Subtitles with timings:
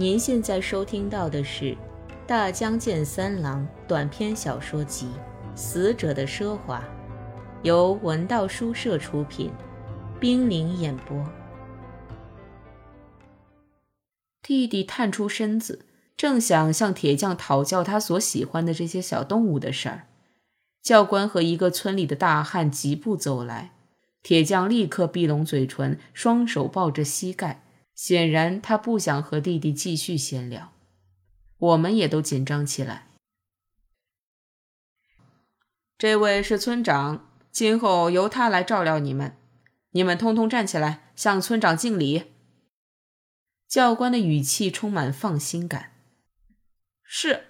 [0.00, 1.64] 您现在收听到的是
[2.26, 5.08] 《大江健三郎》短篇小说集
[5.54, 6.78] 《死者的奢华》，
[7.62, 9.50] 由文道书社出品，
[10.18, 11.22] 冰凌演播。
[14.42, 15.84] 弟弟探出身子，
[16.16, 20.06] 正想向铁匠讨教他所喜欢的这些小动物的事儿，
[20.82, 23.72] 教官和一个村里的大汉疾步走来，
[24.22, 27.64] 铁匠立刻闭拢嘴唇，双手抱着膝盖。
[28.02, 30.72] 显然，他不想和弟弟继续闲聊。
[31.58, 33.08] 我们也都紧张起来。
[35.98, 39.36] 这位是村长，今后由他来照料你们。
[39.90, 42.32] 你们通通站起来，向村长敬礼。
[43.68, 45.92] 教官的语气充满放心感。
[47.02, 47.48] 是。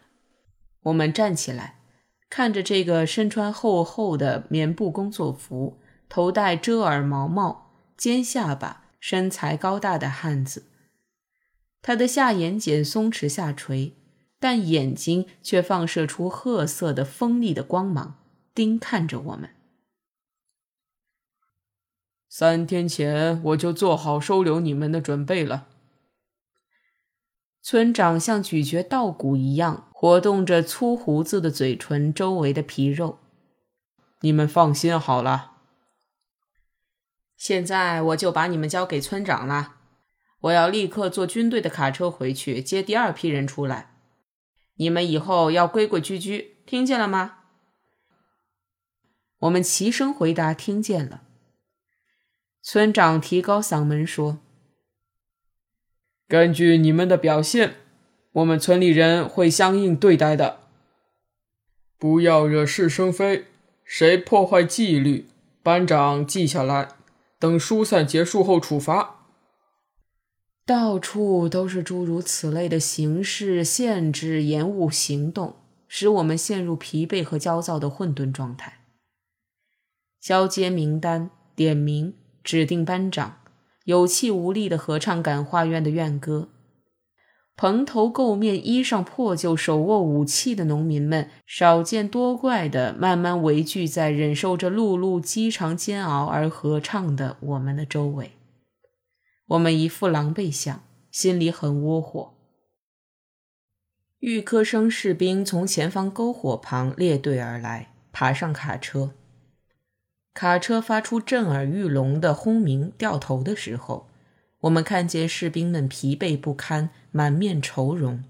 [0.83, 1.79] 我们站起来，
[2.29, 8.80] 看着这个身穿厚厚的棉布工作服、头戴遮耳毛帽、尖下巴。
[9.01, 10.67] 身材高大的汉子，
[11.83, 13.95] 他的下眼睑松弛下垂，
[14.39, 18.17] 但眼睛却放射出褐色的锋利的光芒，
[18.55, 19.51] 盯看着我们。
[22.29, 25.67] 三天前我就做好收留你们的准备了。
[27.63, 33.19] 村长像咀嚼稻谷一样活动着粗胡子的嘴唇周围的皮肉。
[34.21, 35.60] 你们放心好了。
[37.41, 39.77] 现在我就把你们交给村长了，
[40.41, 43.95] 我要立刻坐军队的卡车回去接第二批人出来。
[44.75, 47.39] 你们以后要规规矩矩，听见了吗？
[49.39, 51.23] 我们齐声回答：“听见了。”
[52.61, 54.41] 村长提高嗓门说
[56.29, 57.77] ：“根据你们的表现，
[58.33, 60.61] 我们村里人会相应对待的。
[61.97, 63.47] 不要惹是生非，
[63.83, 65.27] 谁破坏纪律，
[65.63, 66.97] 班长记下来。”
[67.41, 69.17] 等疏散结束后处罚。
[70.65, 75.57] 到处都是诸如此类的形式限制、延误行动，
[75.89, 78.85] 使我们陷入疲惫和焦躁的混沌状态。
[80.21, 82.15] 交接名单、点名、
[82.45, 83.39] 指定班长，
[83.85, 86.51] 有气无力的合唱感化院的院歌。
[87.61, 98.31] 蓬头垢面、衣裳破旧、手握武器的农民们，少见多怪的慢慢围聚在忍受着碌碌饥肠煎熬而合唱的我们的周围。
[99.49, 102.33] 我们一副狼狈相，心里很窝火。
[104.21, 109.11] 预科生士兵从前方篝火旁列队而来，爬上卡车。
[110.33, 114.07] 卡车发出震耳欲聋的轰鸣，掉头的时候。
[114.61, 118.25] 我们看见士兵们疲惫不堪，满面愁容，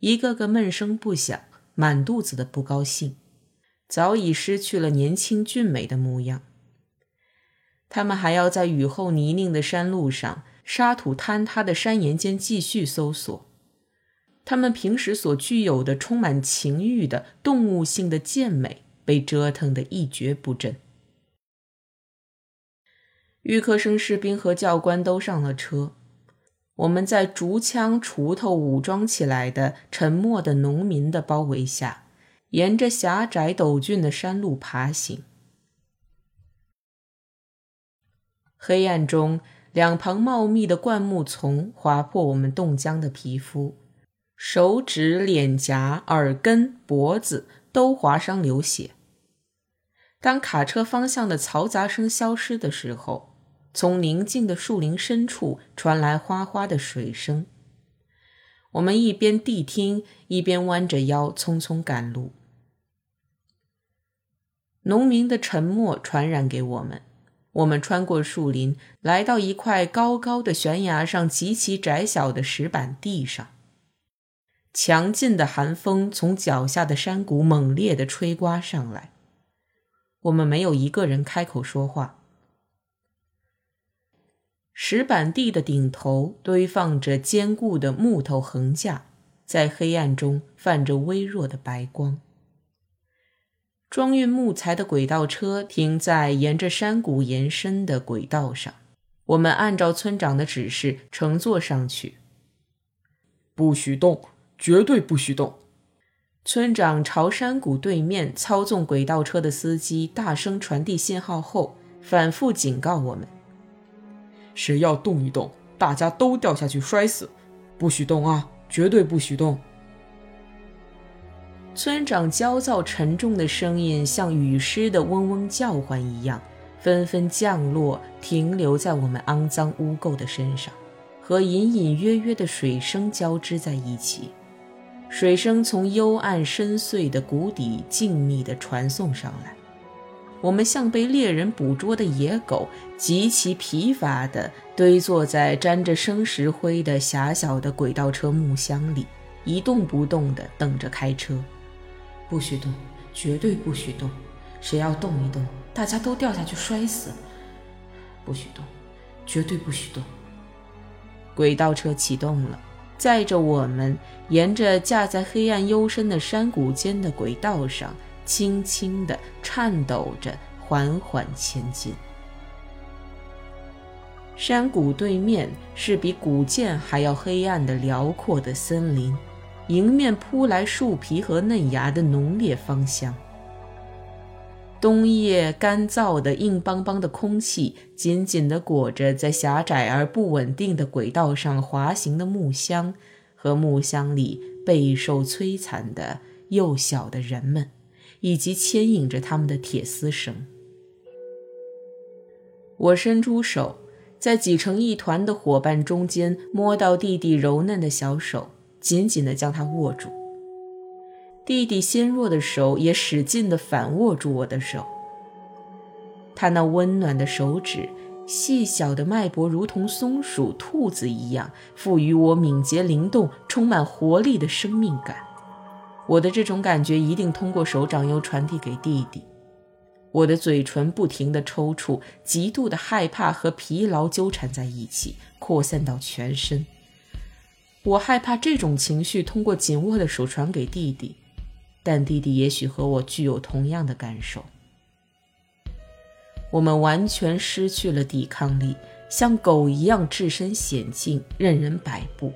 [0.00, 1.42] 一个个闷声不响，
[1.74, 3.16] 满肚子的不高兴，
[3.88, 6.42] 早已失去了年轻俊美的模样。
[7.88, 13.46] 他们还要在雨后泥泞的山路上、沙土坍塌的山岩间继续搜索。
[14.44, 20.76] 他们平时所具有的充满情欲的动物性的健美，被折腾得一蹶不振。
[23.46, 25.92] 预科生士兵和教官都上了车，
[26.74, 32.06] 我们在竹枪、锄头武装起来的沉默的农民的包围下，
[32.48, 35.22] 沿着狭窄陡峻的山路爬行。
[38.56, 39.38] 黑暗中，
[39.72, 43.76] 两旁茂密的灌木丛划破我们冻僵的皮肤，
[44.34, 48.90] 手指、脸颊、耳根、脖子都划伤流血。
[50.20, 53.35] 当卡车方向的嘈杂声消失的时候。
[53.76, 57.44] 从宁静的树林深处传来哗哗的水声。
[58.72, 62.32] 我们一边谛听，一边弯着腰匆匆赶路。
[64.84, 67.02] 农民的沉默传染给我们。
[67.52, 73.48] 我们穿过树林，来到一块高高的悬崖上极其窄小的石板地上。
[74.72, 79.12] 强劲的寒风从脚下的山谷猛烈地吹刮上来。
[80.22, 82.15] 我们没有一个人开口说话。
[84.78, 89.06] 石板地的顶头堆放着坚固的木头横架，
[89.46, 92.20] 在黑暗中泛着微弱的白光。
[93.88, 98.74] 装运木材的轨道车停在沿着山谷延伸的轨道上，
[99.24, 102.16] 我们按照村长的指示乘坐上去。
[103.54, 104.20] 不许动，
[104.58, 105.54] 绝对不许动！
[106.44, 113.26] 村长朝山谷对面操纵轨道车的司机大声传递信号后，反复警告我们。
[114.56, 115.48] 谁要动一动，
[115.78, 117.30] 大家都掉下去摔死！
[117.78, 119.56] 不许动啊，绝对不许动！
[121.74, 126.40] 村长焦躁沉重的声音像雨狮的嗡嗡叫唤一样，
[126.80, 130.72] 纷纷降落，停留在我们肮脏污垢的身上，
[131.20, 134.30] 和隐隐约约的水声交织在一起。
[135.10, 139.55] 水声从幽暗深邃的谷底静谧地传送上来。
[140.40, 149.06] 我们像被猎人捕捉的野狗，极其疲乏地堆坐在沾着生石灰的狭小的轨道车木箱里，
[149.44, 151.36] 一动不动地等着开车。
[152.28, 152.72] 不许动，
[153.14, 154.10] 绝对不许动！
[154.60, 157.10] 谁要动一动，大家都掉下去摔死！
[158.24, 158.64] 不许动，
[159.24, 160.02] 绝对不许动！
[161.34, 162.58] 轨道车启动了，
[162.98, 163.96] 载着我们
[164.28, 167.94] 沿着架在黑暗幽深的山谷间的轨道上。
[168.26, 171.94] 轻轻地颤抖着，缓缓前进。
[174.36, 179.16] 山谷对面是比古剑还要黑暗的辽阔的森林，
[179.68, 183.14] 迎面扑来树皮和嫩芽的浓烈芳香。
[184.78, 192.92] 冬夜干燥的硬邦邦的空气，紧紧地裹着在狭窄而不稳定的轨道上滑行的木箱
[193.34, 196.20] 和木箱里备受摧残的
[196.50, 197.70] 幼小的人们。
[198.20, 200.46] 以及牵引着他们的铁丝绳。
[202.76, 203.78] 我伸出手，
[204.18, 210.08] 在挤成一团的伙伴中间摸到弟弟柔嫩的小手，紧紧地将他握住。
[211.44, 214.84] 弟弟纤弱的手也使劲地反握住我的手。
[216.34, 217.88] 他那温暖的手指，
[218.26, 225.16] 细小的脉搏如同松鼠、兔子一样，赋予我敏捷灵动、充满活力的生命感。
[226.06, 229.22] 我的这种感觉一定通过手掌又传递给弟弟。
[230.12, 236.64] 我的嘴唇不停地抽搐，极度的害怕和疲劳纠缠在一起，扩散到全身。
[237.82, 241.16] 我害怕这种情绪通过紧握的手传给弟弟，
[241.82, 244.44] 但弟弟也许和我具有同样的感受。
[246.50, 248.74] 我们完全失去了抵抗力，
[249.10, 252.32] 像狗一样置身险境，任人摆布。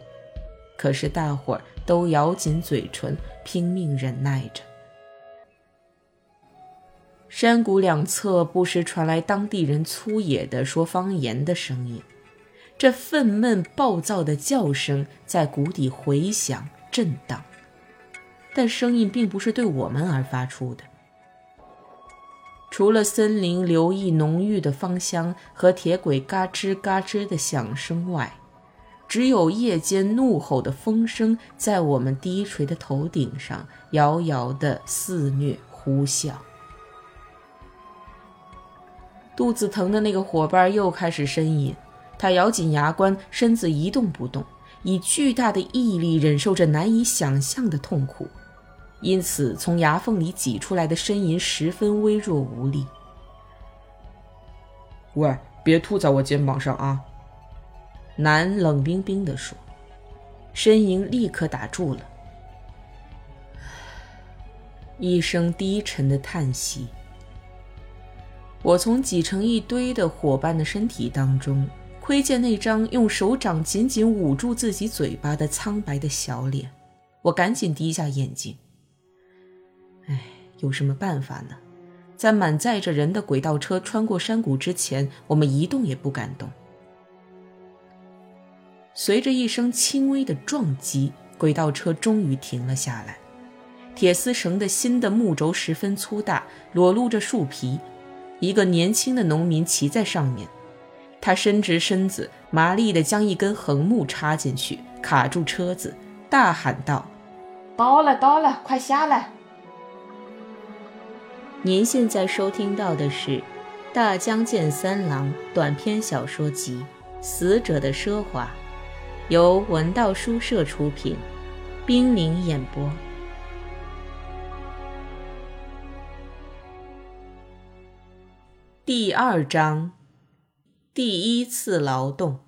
[0.77, 4.63] 可是大伙儿都咬紧嘴唇，拼命忍耐着。
[7.29, 12.03] 山谷两侧不时传来当地人粗野的说方言的声音，
[12.77, 17.45] 这愤懑暴躁的叫声在谷底回响震荡，
[18.53, 20.83] 但声音并不是对我们而发出的。
[22.73, 28.33] 除了森林留意浓郁的芳香和铁轨嘎吱嘎吱的响声外，
[29.11, 36.31] 只有夜间怒吼的风声在我们低垂的头顶上遥遥地肆虐呼啸。
[39.37, 41.75] 肚子疼的那个伙伴又开始呻吟，
[42.17, 44.45] 他咬紧牙关，身子一动不动，
[44.85, 48.29] 以巨大的毅力忍受着难以想象的痛苦，
[49.01, 52.87] 因此从牙缝里挤出来的呻吟十分微弱无力。
[55.15, 57.01] 喂，别吐在我肩膀上啊！
[58.23, 59.57] 男冷冰冰地说
[60.55, 62.01] ：“呻吟立刻打住了。”
[64.99, 66.89] 一声低沉的叹息。
[68.63, 71.67] 我从挤成一堆的伙伴的身体当中，
[72.01, 76.71] 窥见那张用手掌紧紧捂住自己嘴巴的苍白的小脸。
[77.23, 78.59] 我赶紧低下眼睛。
[80.07, 80.21] 哎，
[80.59, 81.57] 有什么办法呢？
[82.17, 86.51] 在满载着人的轨道车穿过山谷之前，我们一动也不敢动。
[88.95, 93.17] 随着一声轻微的撞击，轨道车终于停了下来。
[93.95, 97.79] 铁丝绳的新的木轴十分粗大，裸露着树皮。
[98.39, 100.49] 一个年轻的农民骑在上面，
[101.21, 105.95] 他伸直身子，麻利地将一根横木插进去，卡住车子，
[106.31, 107.07] 大喊道
[107.77, 109.31] ：“到了，到了，快下来！”
[111.63, 113.31] 您现在收听到的是
[113.93, 116.83] 《大江健三郎》短篇小说集
[117.23, 118.45] 《死者的奢华》。
[119.31, 121.17] 由文道书社出品，
[121.87, 122.91] 冰凌演播。
[128.85, 129.93] 第二章，
[130.93, 132.41] 第一次劳动。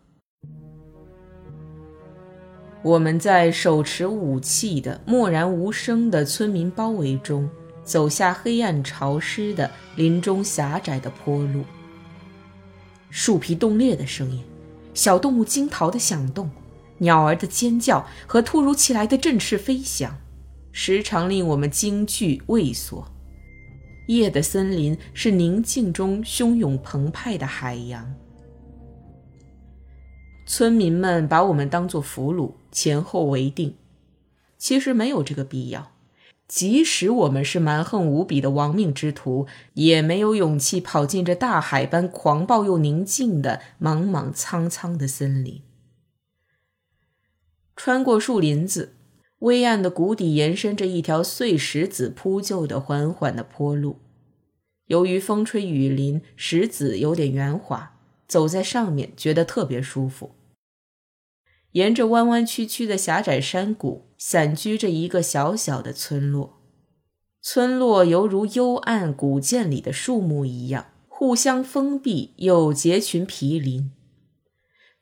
[2.82, 7.48] 我们在手持武器的默然无声的村民包围中，
[7.84, 11.62] 走下黑暗潮湿的林中狭窄的坡路。
[13.08, 14.42] 树皮冻裂的声音，
[14.94, 16.50] 小动物惊逃的响动。
[17.02, 20.18] 鸟儿的尖叫和突如其来的振翅飞翔，
[20.70, 23.06] 时常令我们惊惧畏缩。
[24.06, 28.14] 夜的森林是宁静中汹涌澎湃的海洋。
[30.46, 33.74] 村民们把我们当作俘虏，前后为定。
[34.58, 35.92] 其实没有这个必要。
[36.46, 45.62] 即使我们是蛮横无比的亡命之徒，也没有勇气跑进这大海般狂暴又宁静的茫茫苍苍的森林。
[47.76, 48.94] 穿过树林子，
[49.40, 53.98] 微暗的谷底延伸着一条碎石子铺就的缓缓的坡路。
[54.86, 57.98] 由于风吹雨淋，石子有点圆滑，
[58.28, 60.32] 走在上面觉得特别舒服。
[61.72, 66.58] 沿着弯弯曲曲的狭窄山谷，散居着一个小小的村落。
[67.40, 73.90] 村落犹如幽暗古建里的树木一样，互相封闭又结群毗邻。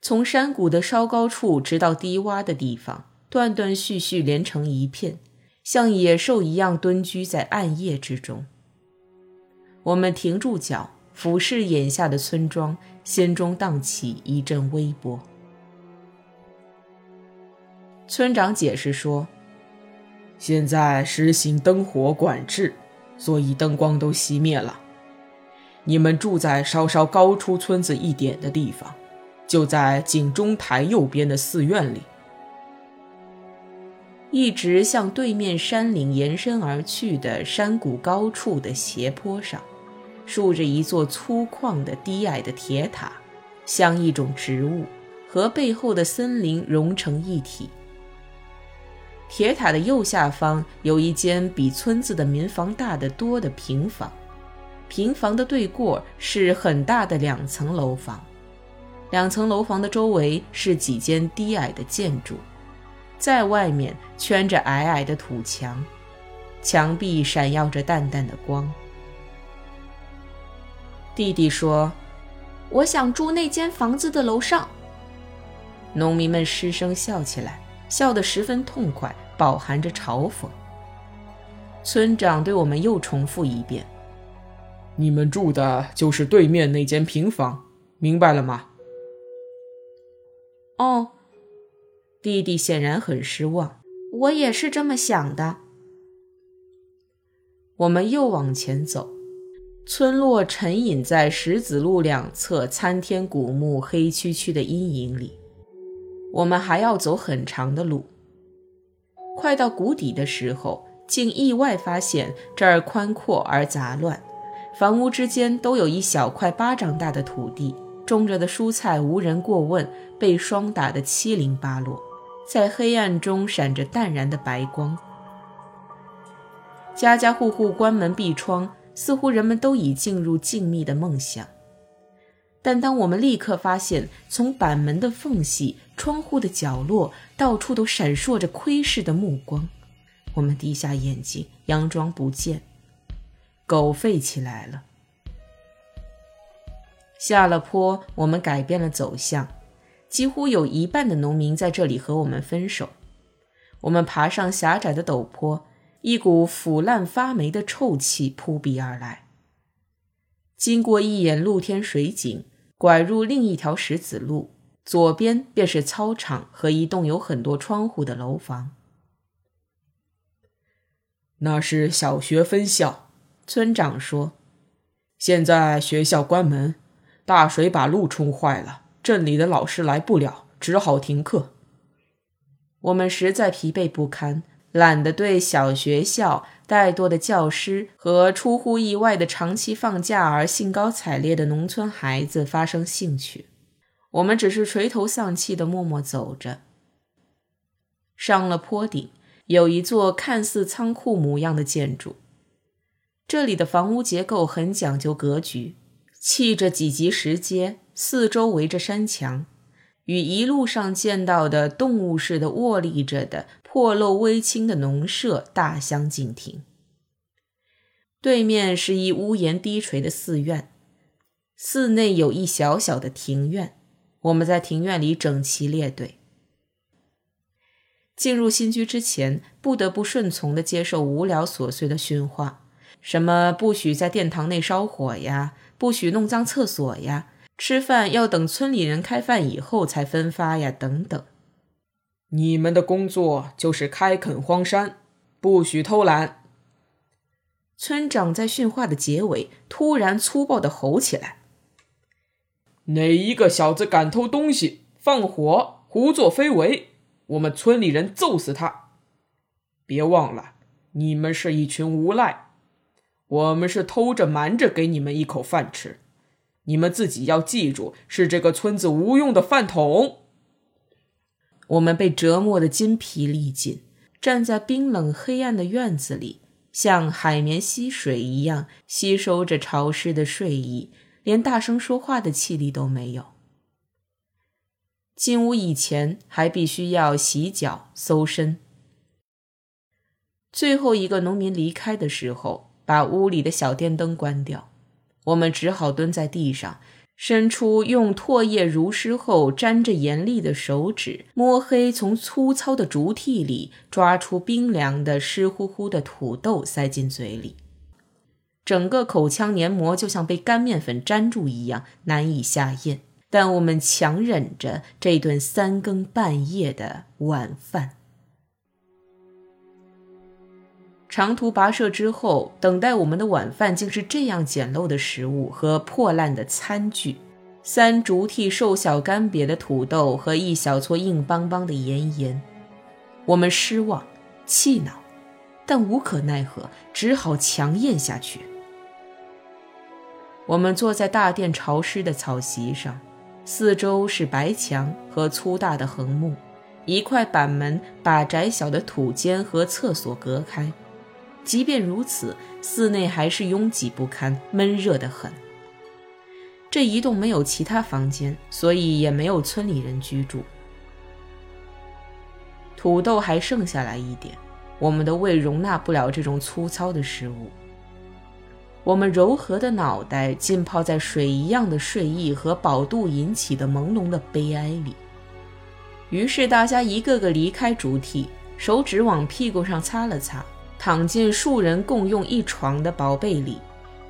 [0.03, 5.19] 从山谷的稍高处直到低洼的地方，断断续续连成一片，
[5.63, 8.47] 像野兽一样蹲居在暗夜之中。
[9.83, 15.21] 我们停住脚，俯视眼下的村庄，心中荡起一阵微波。
[18.09, 19.27] 村长解释说。
[20.39, 22.73] 现在实行灯火管制，
[23.19, 24.81] 所以灯光都熄灭了。
[25.85, 28.95] 你们住在稍稍高出村子一点的地方，
[29.51, 32.03] 就在井中台右边的寺院里。
[34.31, 39.61] 一直向对面山岭延伸而去的山谷高处的斜坡上，
[40.25, 43.11] 竖着一座粗犷的低矮的铁塔，
[43.67, 44.85] 像一种植物，
[45.29, 47.69] 和背后的森林融成一体。
[49.29, 54.13] 铁塔的右下方有一间比村子的民房大得多的平房，
[54.89, 58.25] 平房的对过是很大的两层楼房，
[59.11, 62.37] 两层楼房的周围是几间低矮的建筑，
[63.19, 65.85] 在外面圈着矮矮的土墙，
[66.63, 68.71] 墙壁闪耀着淡淡的光。
[71.15, 71.91] 弟弟说
[72.71, 74.67] ：“我想住那间房子的楼上。”
[75.93, 77.61] 农民们失声笑起来。
[77.91, 80.49] 笑得十分痛快，饱含着嘲讽。
[81.83, 83.85] 村长对我们又重复一遍
[84.95, 87.61] ：“你们住的就是对面那间平房，
[87.99, 88.67] 明白了吗？”
[90.81, 91.09] 哦，
[92.23, 93.83] 弟弟显然很失望。
[94.13, 95.59] 我也是这么想的。
[97.77, 99.11] 我们又往前走，
[99.85, 105.39] 村落沉隐在石子路两侧参天古木黑黢黢的阴影里。
[106.33, 108.07] 我们还要走很长的路。
[109.37, 114.23] 快到谷底的时候，竟意外发现这儿宽阔而杂乱，
[114.79, 117.75] 房屋之间都有一小块巴掌大的土地，
[118.11, 119.89] 种着的蔬菜无人过问，
[120.19, 122.03] 被霜打得七零八落，
[122.45, 124.99] 在黑暗中闪着淡然的白光。
[126.93, 131.47] 家家户户关门闭窗，似乎人们都已进入静谧的梦想。
[132.61, 139.69] 但当我们立刻发现，从板门的缝隙、窗户的角落，到处都闪烁着窥视的目光，
[140.35, 142.61] 我们低下眼睛，佯装不见。
[143.67, 144.83] 狗吠起来了。
[147.21, 149.47] 下了坡，我们改变了走向，
[150.09, 152.89] 几乎有一半的农民在这里和我们分手。
[153.83, 155.67] 我们爬上狭窄的陡坡，
[156.01, 159.29] 一股腐烂发霉的臭气扑鼻而来。
[160.57, 162.45] 经过一眼露天水井。
[162.81, 164.55] 拐入另一条石子路，
[164.87, 168.71] 左边便是操场和一栋有很多窗户的楼房。
[171.41, 173.11] 那是小学分校，
[173.47, 174.33] 村长说
[175.21, 176.75] ：“现在学校关门，
[177.31, 181.53] 大水把路冲坏了，镇里的老师来不了，只好停课。”
[182.83, 184.43] 我们实在疲惫不堪。
[184.73, 193.47] 懒得对小学校怠惰的教师和出乎意外的长期放假而兴高采烈的农村孩子发生兴趣，
[194.13, 196.61] 我们只是垂头丧气地默默走着。
[198.17, 199.11] 上了坡顶，
[199.47, 202.15] 有一座看似仓库模样的建筑，
[203.27, 205.75] 这里的房屋结构很讲究格局，
[206.21, 209.47] 砌着几级石阶，四周围着山墙，
[210.05, 213.47] 与一路上见到的动物似的卧立着的。
[213.73, 216.65] 破漏微倾的农舍大相径庭。
[218.21, 220.73] 对面是一屋檐低垂的寺院，
[221.55, 223.77] 寺内有一小小的庭院。
[224.23, 226.19] 我们在庭院里整齐列队。
[228.17, 232.67] 进入新居之前，不得不顺从地接受无聊琐碎的训话，
[233.01, 241.25] 什么不许在殿堂内烧火呀，不许弄脏厕所呀，吃饭要等村里人开饭以后才分发呀，等等。
[242.29, 244.99] 你们的工作就是开垦荒山，
[245.41, 246.45] 不许偷懒。
[247.79, 251.39] 村长在训话的结尾突然粗暴地吼起来
[252.93, 256.91] ：“哪一个小子敢偷东西、放火、胡作非为，
[257.29, 258.91] 我们村里人揍死他！
[259.87, 260.53] 别忘了，
[260.93, 262.50] 你们是一群无赖，
[263.31, 266.01] 我们是偷着瞒着给你们一口饭吃，
[266.65, 270.19] 你们自己要记住，是这个村子无用的饭桶。”
[271.69, 273.83] 我们被折磨得筋疲力尽，
[274.21, 276.41] 站在冰冷黑暗的院子里，
[276.73, 280.91] 像海绵吸水一样吸收着潮湿的睡意，
[281.23, 283.27] 连大声说话的气力都没有。
[285.15, 288.59] 进屋以前还必须要洗脚、搜身。
[290.51, 294.69] 最后一个农民离开的时候，把屋里的小电灯关掉，
[295.27, 296.81] 我们只好蹲在地上。
[297.15, 307.55] 伸出用唾液濡湿后沾着盐粒的手指，摸黑从粗糙的竹屉里抓出冰凉的湿乎乎的土豆，塞进嘴里。
[308.65, 312.99] 整个口腔黏膜就像被干面粉粘住一样，难以下咽。
[313.31, 318.00] 但我们强忍着这顿三更半夜的晚饭。
[321.11, 327.17] 长途跋涉之后，等待我们的晚饭竟是这样简陋的食物和破烂的餐具：
[327.65, 332.41] 三竹屉瘦小干瘪的土豆和一小撮硬邦邦的盐盐。
[333.25, 334.05] 我们失望、
[334.47, 334.93] 气恼，
[335.67, 338.43] 但无可奈何，只好强咽下去。
[340.47, 342.97] 我们坐在大殿潮湿的草席上，
[343.45, 346.37] 四周是白墙和粗大的横木，
[346.87, 350.73] 一块板门把窄小的土间和厕所隔开。
[351.45, 355.33] 即便如此，寺内还是拥挤不堪，闷热得很。
[356.71, 360.45] 这一栋没有其他房间，所以也没有村里人居住。
[362.77, 364.37] 土豆还剩下来一点，
[364.79, 367.51] 我们的胃容纳不了这种粗糙的食物。
[368.85, 374.95] 我们柔和的脑袋浸泡在水一样的睡意和饱肚引起的朦胧的悲哀里。
[376.09, 380.45] 于是大家一个个离开主体，手指往屁股上擦了擦。
[380.83, 383.59] 躺进数人共用一床的薄被里，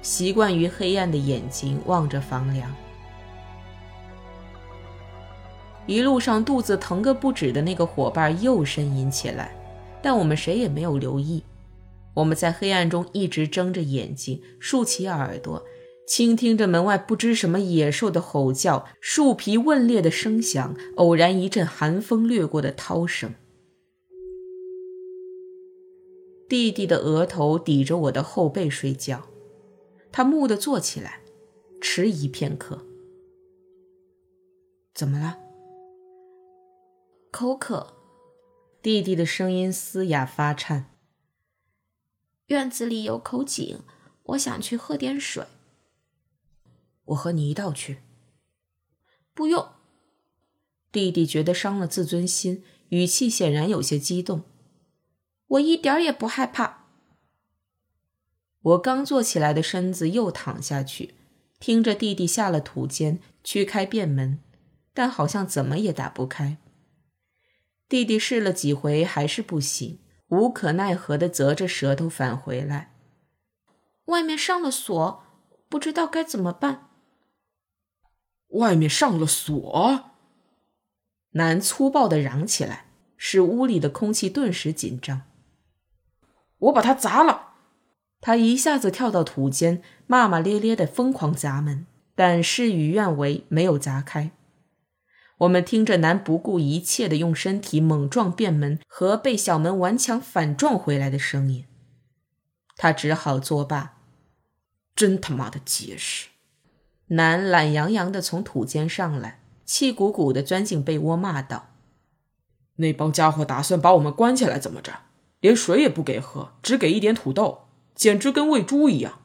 [0.02, 2.72] 习惯于黑暗的眼睛望着房梁。
[5.84, 9.52] 一路上肚子疼个不止的那个伙伴又呻吟起来，
[10.00, 11.42] 但我们谁也没有留意。
[12.14, 15.64] 我们在黑暗中一直睁着眼睛，竖起耳朵，
[16.06, 23.34] 倾听着门外不知什么野兽的吼叫、树皮问裂的声响、偶然一阵寒风掠过的涛声。
[26.50, 29.28] 弟弟的额头抵着我的后背睡觉，
[30.10, 31.20] 他蓦地坐起来，
[31.80, 32.84] 迟疑片刻。
[34.92, 35.38] 怎么了？
[37.30, 37.94] 口渴。
[38.82, 40.90] 弟弟的声音嘶哑发颤。
[42.46, 43.84] 院子里有口井，
[44.24, 45.46] 我想去喝点水。
[47.04, 47.98] 我和你一道去。
[49.32, 49.68] 不用。
[50.90, 54.42] 弟弟觉得伤了自尊心，语气显然有些激动。
[55.50, 56.84] 我一点也不害怕。
[58.62, 61.14] 我刚坐起来的身子又躺下去，
[61.58, 64.38] 听着弟弟下了土间去开便门，
[64.92, 66.58] 但好像怎么也打不开。
[67.88, 72.94] 弟弟试了几回还是不行，无可奈何地啧着舌头返回来。
[74.04, 75.24] 外面上了锁，
[75.68, 76.90] 不知道该怎么办。
[78.48, 80.10] 外面上了锁，
[81.30, 82.86] 男粗暴地嚷起来，
[83.16, 85.22] 使屋里的空气顿时紧张。
[86.60, 87.48] 我把它砸了！
[88.20, 94.30] 他一下子跳到土间，骂骂咧咧的疯狂砸门，但事与愿违，没有砸开。
[95.38, 101.64] 我们听着男不顾一切的用身体猛撞便门和被小门顽强反撞回来的声音，
[102.76, 103.96] 他只好作罢。
[104.94, 106.28] 真他妈的结实！
[107.06, 111.70] 男懒洋洋的从土间上来，气鼓鼓的钻进被窝，骂道
[112.76, 114.92] ：“那帮家伙打算把我们关起来，怎么着？”
[115.40, 117.60] 连水也不给喝，只给一点土豆，
[117.94, 119.18] 简直跟喂猪一样。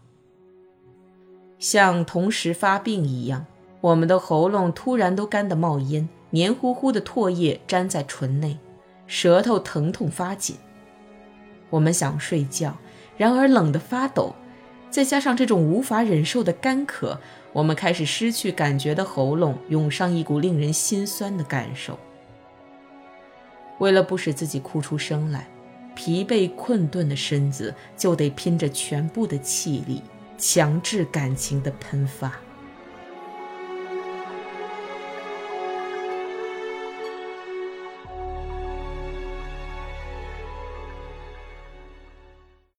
[1.60, 3.46] 像同时发病一样，
[3.82, 8.58] 我们的喉咙突然都干得冒烟，黏糊糊的唾液粘在唇内，
[9.08, 10.56] 舌头疼痛发紧。
[11.70, 12.78] 我们想睡觉，
[13.18, 14.34] 然而冷得发抖，
[14.90, 17.20] 再加上这种无法忍受的干渴，
[17.52, 22.00] 我们开始失去感觉的喉咙涌上一股令人心酸的感受。
[23.80, 25.48] 为了不使自己哭出声来。
[25.96, 30.02] 疲惫困顿的身子就得拼着全部的气力，
[30.38, 32.32] 强制感情的喷发。